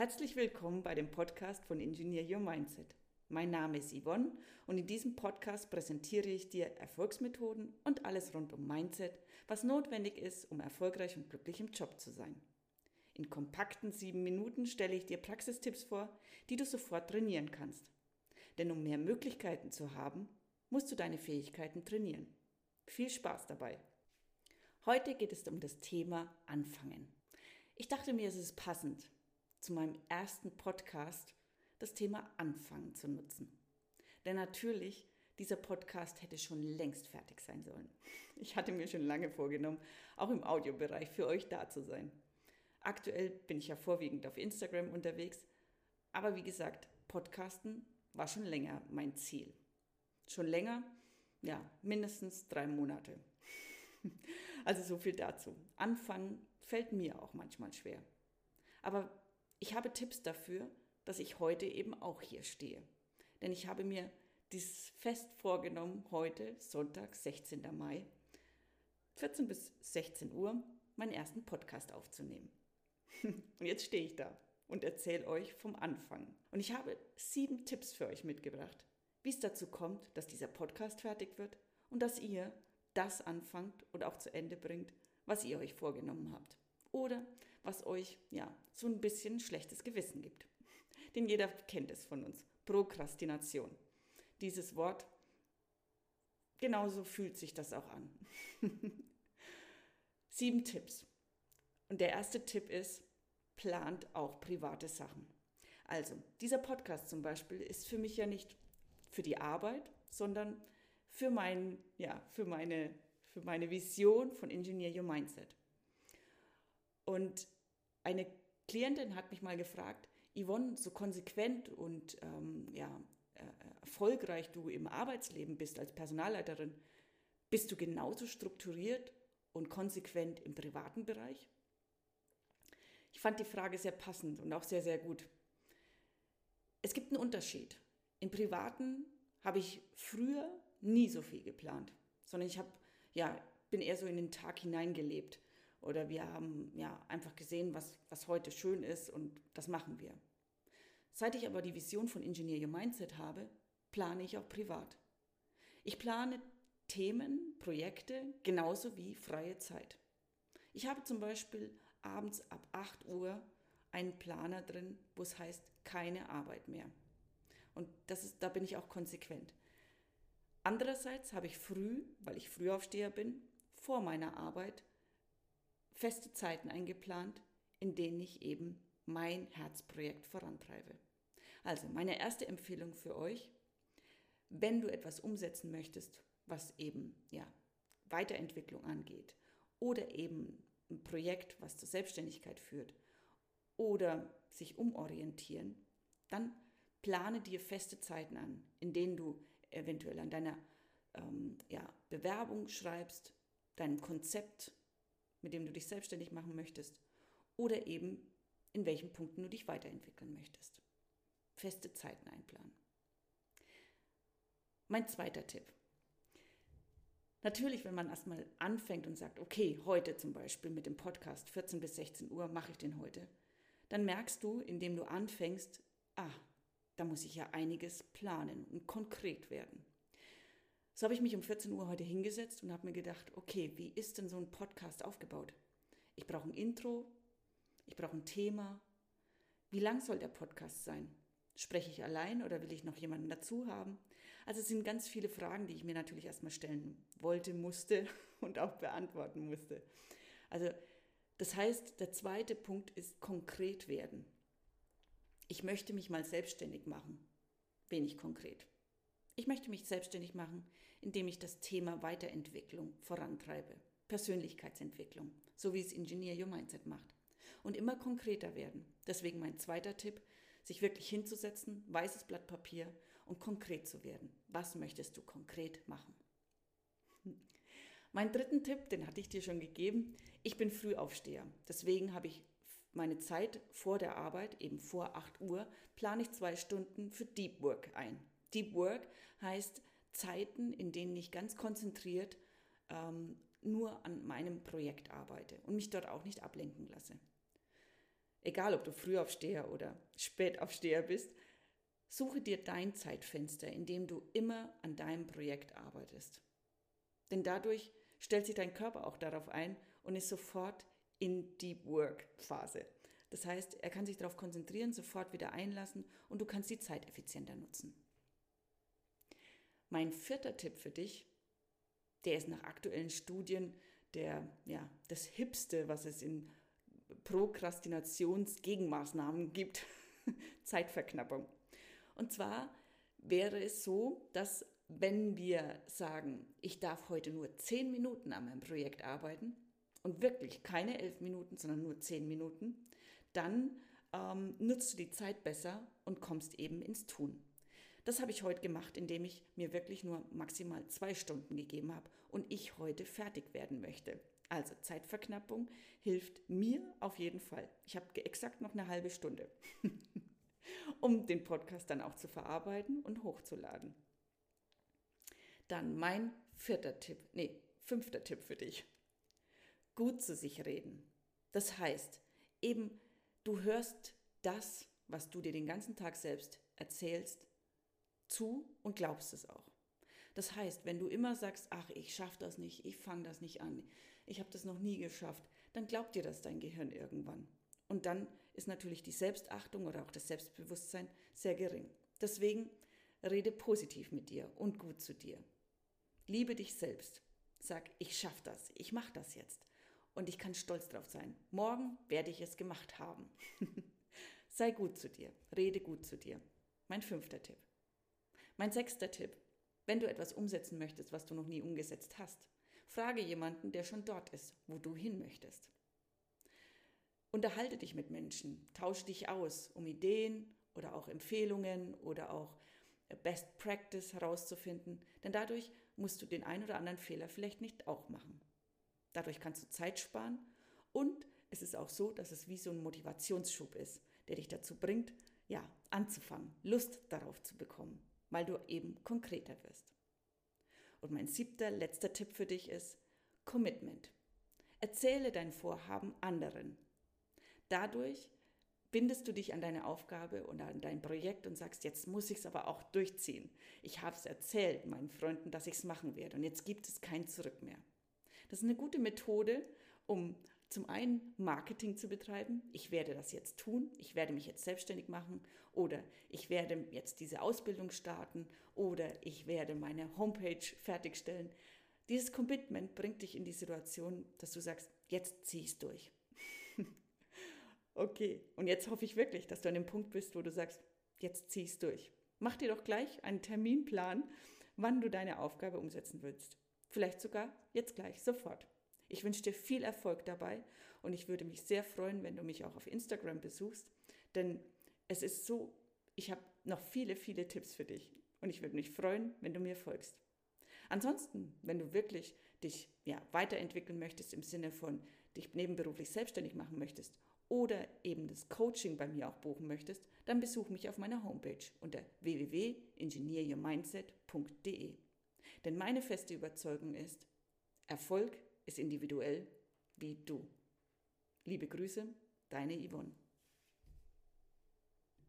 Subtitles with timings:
[0.00, 2.94] Herzlich willkommen bei dem Podcast von Engineer Your Mindset.
[3.28, 4.32] Mein Name ist Yvonne
[4.66, 9.12] und in diesem Podcast präsentiere ich dir Erfolgsmethoden und alles rund um Mindset,
[9.46, 12.34] was notwendig ist, um erfolgreich und glücklich im Job zu sein.
[13.12, 16.08] In kompakten sieben Minuten stelle ich dir Praxistipps vor,
[16.48, 17.92] die du sofort trainieren kannst.
[18.56, 20.30] Denn um mehr Möglichkeiten zu haben,
[20.70, 22.26] musst du deine Fähigkeiten trainieren.
[22.86, 23.78] Viel Spaß dabei!
[24.86, 27.06] Heute geht es um das Thema Anfangen.
[27.74, 29.10] Ich dachte mir, es ist passend,
[29.60, 31.34] zu meinem ersten Podcast
[31.78, 33.50] das Thema Anfangen zu nutzen.
[34.24, 35.06] Denn natürlich,
[35.38, 37.88] dieser Podcast hätte schon längst fertig sein sollen.
[38.36, 39.80] Ich hatte mir schon lange vorgenommen,
[40.16, 42.10] auch im Audiobereich für euch da zu sein.
[42.80, 45.46] Aktuell bin ich ja vorwiegend auf Instagram unterwegs,
[46.12, 49.52] aber wie gesagt, Podcasten war schon länger mein Ziel.
[50.26, 50.82] Schon länger,
[51.42, 53.18] ja, mindestens drei Monate.
[54.62, 55.56] Also so viel dazu.
[55.76, 58.02] Anfangen fällt mir auch manchmal schwer.
[58.82, 59.10] Aber
[59.60, 60.68] ich habe Tipps dafür,
[61.04, 62.82] dass ich heute eben auch hier stehe.
[63.42, 64.10] Denn ich habe mir
[64.52, 67.76] dieses Fest vorgenommen, heute, Sonntag, 16.
[67.76, 68.04] Mai,
[69.16, 70.62] 14 bis 16 Uhr,
[70.96, 72.50] meinen ersten Podcast aufzunehmen.
[73.22, 74.36] Und jetzt stehe ich da
[74.70, 76.26] und erzähle euch vom Anfang.
[76.52, 78.84] Und ich habe sieben Tipps für euch mitgebracht,
[79.22, 81.56] wie es dazu kommt, dass dieser Podcast fertig wird
[81.90, 82.52] und dass ihr
[82.94, 84.92] das anfangt und auch zu Ende bringt,
[85.26, 86.56] was ihr euch vorgenommen habt.
[86.92, 87.26] Oder
[87.62, 90.46] was euch ja so ein bisschen schlechtes Gewissen gibt.
[91.14, 92.46] Denn jeder kennt es von uns.
[92.64, 93.70] Prokrastination.
[94.40, 95.06] Dieses Wort,
[96.60, 98.10] genauso fühlt sich das auch an.
[100.28, 101.06] Sieben Tipps.
[101.88, 103.02] Und der erste Tipp ist,
[103.56, 105.26] plant auch private Sachen.
[105.84, 108.56] Also, dieser Podcast zum Beispiel ist für mich ja nicht
[109.10, 110.62] für die Arbeit, sondern
[111.08, 112.94] für, mein, ja, für, meine,
[113.32, 115.56] für meine Vision von Engineer Your Mindset.
[117.10, 117.48] Und
[118.04, 118.24] eine
[118.68, 123.02] Klientin hat mich mal gefragt, Yvonne, so konsequent und ähm, ja,
[123.34, 123.42] äh,
[123.80, 126.72] erfolgreich du im Arbeitsleben bist als Personalleiterin,
[127.50, 129.12] bist du genauso strukturiert
[129.52, 131.48] und konsequent im privaten Bereich?
[133.12, 135.26] Ich fand die Frage sehr passend und auch sehr, sehr gut.
[136.80, 137.76] Es gibt einen Unterschied.
[138.20, 139.04] Im Privaten
[139.42, 140.48] habe ich früher
[140.80, 141.92] nie so viel geplant,
[142.24, 142.70] sondern ich habe,
[143.14, 143.36] ja,
[143.68, 145.40] bin eher so in den Tag hineingelebt.
[145.82, 150.14] Oder wir haben ja einfach gesehen, was, was heute schön ist und das machen wir.
[151.12, 153.48] Seit ich aber die Vision von Engineer Your Mindset habe,
[153.92, 154.96] plane ich auch privat.
[155.82, 156.40] Ich plane
[156.88, 159.96] Themen, Projekte genauso wie freie Zeit.
[160.72, 161.70] Ich habe zum Beispiel
[162.02, 163.40] abends ab 8 Uhr
[163.92, 166.86] einen Planer drin, wo es heißt, keine Arbeit mehr.
[167.74, 169.54] Und das ist, da bin ich auch konsequent.
[170.62, 173.42] Andererseits habe ich früh, weil ich Frühaufsteher bin,
[173.74, 174.84] vor meiner Arbeit
[176.00, 177.42] feste Zeiten eingeplant,
[177.78, 180.98] in denen ich eben mein Herzprojekt vorantreibe.
[181.62, 183.50] Also meine erste Empfehlung für euch,
[184.48, 187.46] wenn du etwas umsetzen möchtest, was eben ja
[188.06, 189.36] Weiterentwicklung angeht
[189.78, 192.94] oder eben ein Projekt, was zur Selbstständigkeit führt
[193.76, 195.76] oder sich umorientieren,
[196.30, 196.54] dann
[197.02, 200.58] plane dir feste Zeiten an, in denen du eventuell an deiner
[201.12, 203.34] ähm, ja, Bewerbung schreibst,
[203.76, 204.72] deinem Konzept
[205.42, 207.00] mit dem du dich selbstständig machen möchtest
[207.56, 208.18] oder eben
[208.72, 210.82] in welchen Punkten du dich weiterentwickeln möchtest.
[211.54, 212.72] Feste Zeiten einplanen.
[214.88, 215.72] Mein zweiter Tipp.
[217.42, 221.80] Natürlich, wenn man erstmal anfängt und sagt, okay, heute zum Beispiel mit dem Podcast 14
[221.80, 223.26] bis 16 Uhr mache ich den heute,
[223.88, 225.82] dann merkst du, indem du anfängst,
[226.16, 226.30] ah,
[226.96, 229.84] da muss ich ja einiges planen und konkret werden.
[231.00, 233.88] So habe ich mich um 14 Uhr heute hingesetzt und habe mir gedacht, okay, wie
[233.88, 235.54] ist denn so ein Podcast aufgebaut?
[236.14, 237.10] Ich brauche ein Intro,
[237.86, 238.78] ich brauche ein Thema.
[239.70, 241.10] Wie lang soll der Podcast sein?
[241.56, 243.98] Spreche ich allein oder will ich noch jemanden dazu haben?
[244.44, 248.06] Also es sind ganz viele Fragen, die ich mir natürlich erstmal stellen wollte, musste
[248.42, 249.82] und auch beantworten musste.
[250.50, 250.68] Also
[251.38, 254.26] das heißt, der zweite Punkt ist konkret werden.
[255.48, 257.26] Ich möchte mich mal selbstständig machen.
[257.88, 258.66] Wenig konkret.
[259.34, 260.66] Ich möchte mich selbstständig machen,
[261.00, 263.76] indem ich das Thema Weiterentwicklung vorantreibe.
[264.08, 267.14] Persönlichkeitsentwicklung, so wie es Engineer Your Mindset macht.
[267.62, 268.84] Und immer konkreter werden.
[269.06, 270.20] Deswegen mein zweiter Tipp,
[270.64, 272.92] sich wirklich hinzusetzen, weißes Blatt Papier
[273.26, 274.32] und konkret zu werden.
[274.48, 276.14] Was möchtest du konkret machen?
[278.12, 280.16] Mein dritten Tipp, den hatte ich dir schon gegeben.
[280.42, 281.46] Ich bin Frühaufsteher.
[281.68, 282.42] Deswegen habe ich
[282.92, 287.62] meine Zeit vor der Arbeit, eben vor 8 Uhr, plane ich zwei Stunden für Deep
[287.62, 288.18] Work ein.
[288.52, 289.06] Deep Work
[289.42, 289.80] heißt
[290.12, 292.38] Zeiten, in denen ich ganz konzentriert
[292.88, 297.18] ähm, nur an meinem Projekt arbeite und mich dort auch nicht ablenken lasse.
[298.42, 301.30] egal ob du Frühaufsteher oder Spätaufsteher bist,
[302.08, 306.42] suche dir dein Zeitfenster, in dem du immer an deinem Projekt arbeitest.
[307.30, 310.86] Denn dadurch stellt sich dein Körper auch darauf ein und ist sofort
[311.18, 312.86] in Deep Work Phase.
[313.28, 317.06] Das heißt, er kann sich darauf konzentrieren, sofort wieder einlassen und du kannst die Zeit
[317.06, 317.94] effizienter nutzen.
[319.90, 321.26] Mein vierter Tipp für dich,
[322.24, 323.74] der ist nach aktuellen Studien
[324.14, 326.48] der, ja, das Hipste, was es in
[327.24, 329.84] Prokrastinationsgegenmaßnahmen gibt,
[330.64, 331.48] Zeitverknappung.
[332.14, 332.72] Und zwar
[333.18, 338.60] wäre es so, dass wenn wir sagen, ich darf heute nur zehn Minuten an meinem
[338.60, 339.56] Projekt arbeiten
[340.02, 342.88] und wirklich keine elf Minuten, sondern nur zehn Minuten,
[343.32, 343.76] dann
[344.12, 347.40] ähm, nutzt du die Zeit besser und kommst eben ins Tun.
[348.04, 352.08] Das habe ich heute gemacht, indem ich mir wirklich nur maximal zwei Stunden gegeben habe
[352.28, 354.20] und ich heute fertig werden möchte.
[354.48, 355.68] Also Zeitverknappung
[356.00, 357.68] hilft mir auf jeden Fall.
[357.86, 359.50] Ich habe exakt noch eine halbe Stunde,
[361.00, 363.94] um den Podcast dann auch zu verarbeiten und hochzuladen.
[365.68, 368.84] Dann mein vierter Tipp, nee, fünfter Tipp für dich.
[369.94, 371.08] Gut zu sich reden.
[371.52, 372.20] Das heißt,
[372.60, 373.00] eben
[373.44, 377.46] du hörst das, was du dir den ganzen Tag selbst erzählst,
[378.30, 379.70] zu und glaubst es auch.
[380.34, 383.60] Das heißt, wenn du immer sagst, ach, ich schaffe das nicht, ich fange das nicht
[383.60, 383.82] an,
[384.26, 385.42] ich habe das noch nie geschafft,
[385.72, 387.46] dann glaubt dir das dein Gehirn irgendwann.
[387.88, 391.90] Und dann ist natürlich die Selbstachtung oder auch das Selbstbewusstsein sehr gering.
[392.20, 392.70] Deswegen
[393.22, 395.42] rede positiv mit dir und gut zu dir.
[396.26, 397.22] Liebe dich selbst.
[397.58, 399.66] Sag, ich schaffe das, ich mache das jetzt.
[400.14, 401.36] Und ich kann stolz drauf sein.
[401.50, 403.28] Morgen werde ich es gemacht haben.
[404.48, 406.40] Sei gut zu dir, rede gut zu dir.
[406.88, 407.58] Mein fünfter Tipp.
[408.60, 409.34] Mein sechster Tipp,
[409.86, 412.38] wenn du etwas umsetzen möchtest, was du noch nie umgesetzt hast,
[412.88, 415.70] frage jemanden, der schon dort ist, wo du hin möchtest.
[417.30, 422.58] Unterhalte dich mit Menschen, tausche dich aus, um Ideen oder auch Empfehlungen oder auch
[423.22, 428.10] Best Practice herauszufinden, denn dadurch musst du den ein oder anderen Fehler vielleicht nicht auch
[428.10, 428.42] machen.
[429.14, 430.38] Dadurch kannst du Zeit sparen
[430.92, 434.78] und es ist auch so, dass es wie so ein Motivationsschub ist, der dich dazu
[434.78, 435.14] bringt,
[435.48, 439.94] ja, anzufangen, Lust darauf zu bekommen weil du eben konkreter wirst.
[441.00, 442.98] Und mein siebter, letzter Tipp für dich ist
[443.44, 444.10] Commitment.
[444.80, 446.76] Erzähle dein Vorhaben anderen.
[447.68, 448.28] Dadurch
[448.90, 452.38] bindest du dich an deine Aufgabe und an dein Projekt und sagst, jetzt muss ich
[452.38, 453.50] es aber auch durchziehen.
[453.82, 457.00] Ich habe es erzählt meinen Freunden, dass ich es machen werde und jetzt gibt es
[457.00, 457.78] kein Zurück mehr.
[458.48, 459.64] Das ist eine gute Methode,
[460.06, 460.34] um
[460.70, 462.62] zum einen Marketing zu betreiben.
[462.72, 463.90] Ich werde das jetzt tun.
[463.98, 465.40] Ich werde mich jetzt selbstständig machen
[465.72, 471.50] oder ich werde jetzt diese Ausbildung starten oder ich werde meine Homepage fertigstellen.
[472.08, 476.12] Dieses Commitment bringt dich in die Situation, dass du sagst, jetzt zieh es durch.
[477.94, 480.80] okay, und jetzt hoffe ich wirklich, dass du an dem Punkt bist, wo du sagst,
[481.18, 482.10] jetzt zieh es durch.
[482.38, 484.24] Mach dir doch gleich einen Terminplan,
[484.76, 486.56] wann du deine Aufgabe umsetzen willst.
[486.88, 488.66] Vielleicht sogar jetzt gleich, sofort.
[489.10, 490.62] Ich wünsche dir viel Erfolg dabei
[491.02, 493.86] und ich würde mich sehr freuen, wenn du mich auch auf Instagram besuchst,
[494.34, 494.60] denn
[495.08, 495.74] es ist so,
[496.14, 499.58] ich habe noch viele, viele Tipps für dich und ich würde mich freuen, wenn du
[499.60, 500.14] mir folgst.
[500.88, 505.02] Ansonsten, wenn du wirklich dich ja, weiterentwickeln möchtest im Sinne von
[505.36, 507.12] dich nebenberuflich selbstständig machen möchtest
[507.48, 511.58] oder eben das Coaching bei mir auch buchen möchtest, dann besuch mich auf meiner Homepage
[511.80, 514.94] unter www.engineeryourmindset.de.
[515.64, 517.26] Denn meine feste Überzeugung ist,
[517.88, 518.38] Erfolg
[518.70, 519.46] ist individuell
[519.96, 520.48] wie du.
[521.44, 522.06] Liebe Grüße,
[522.50, 523.12] deine Yvonne.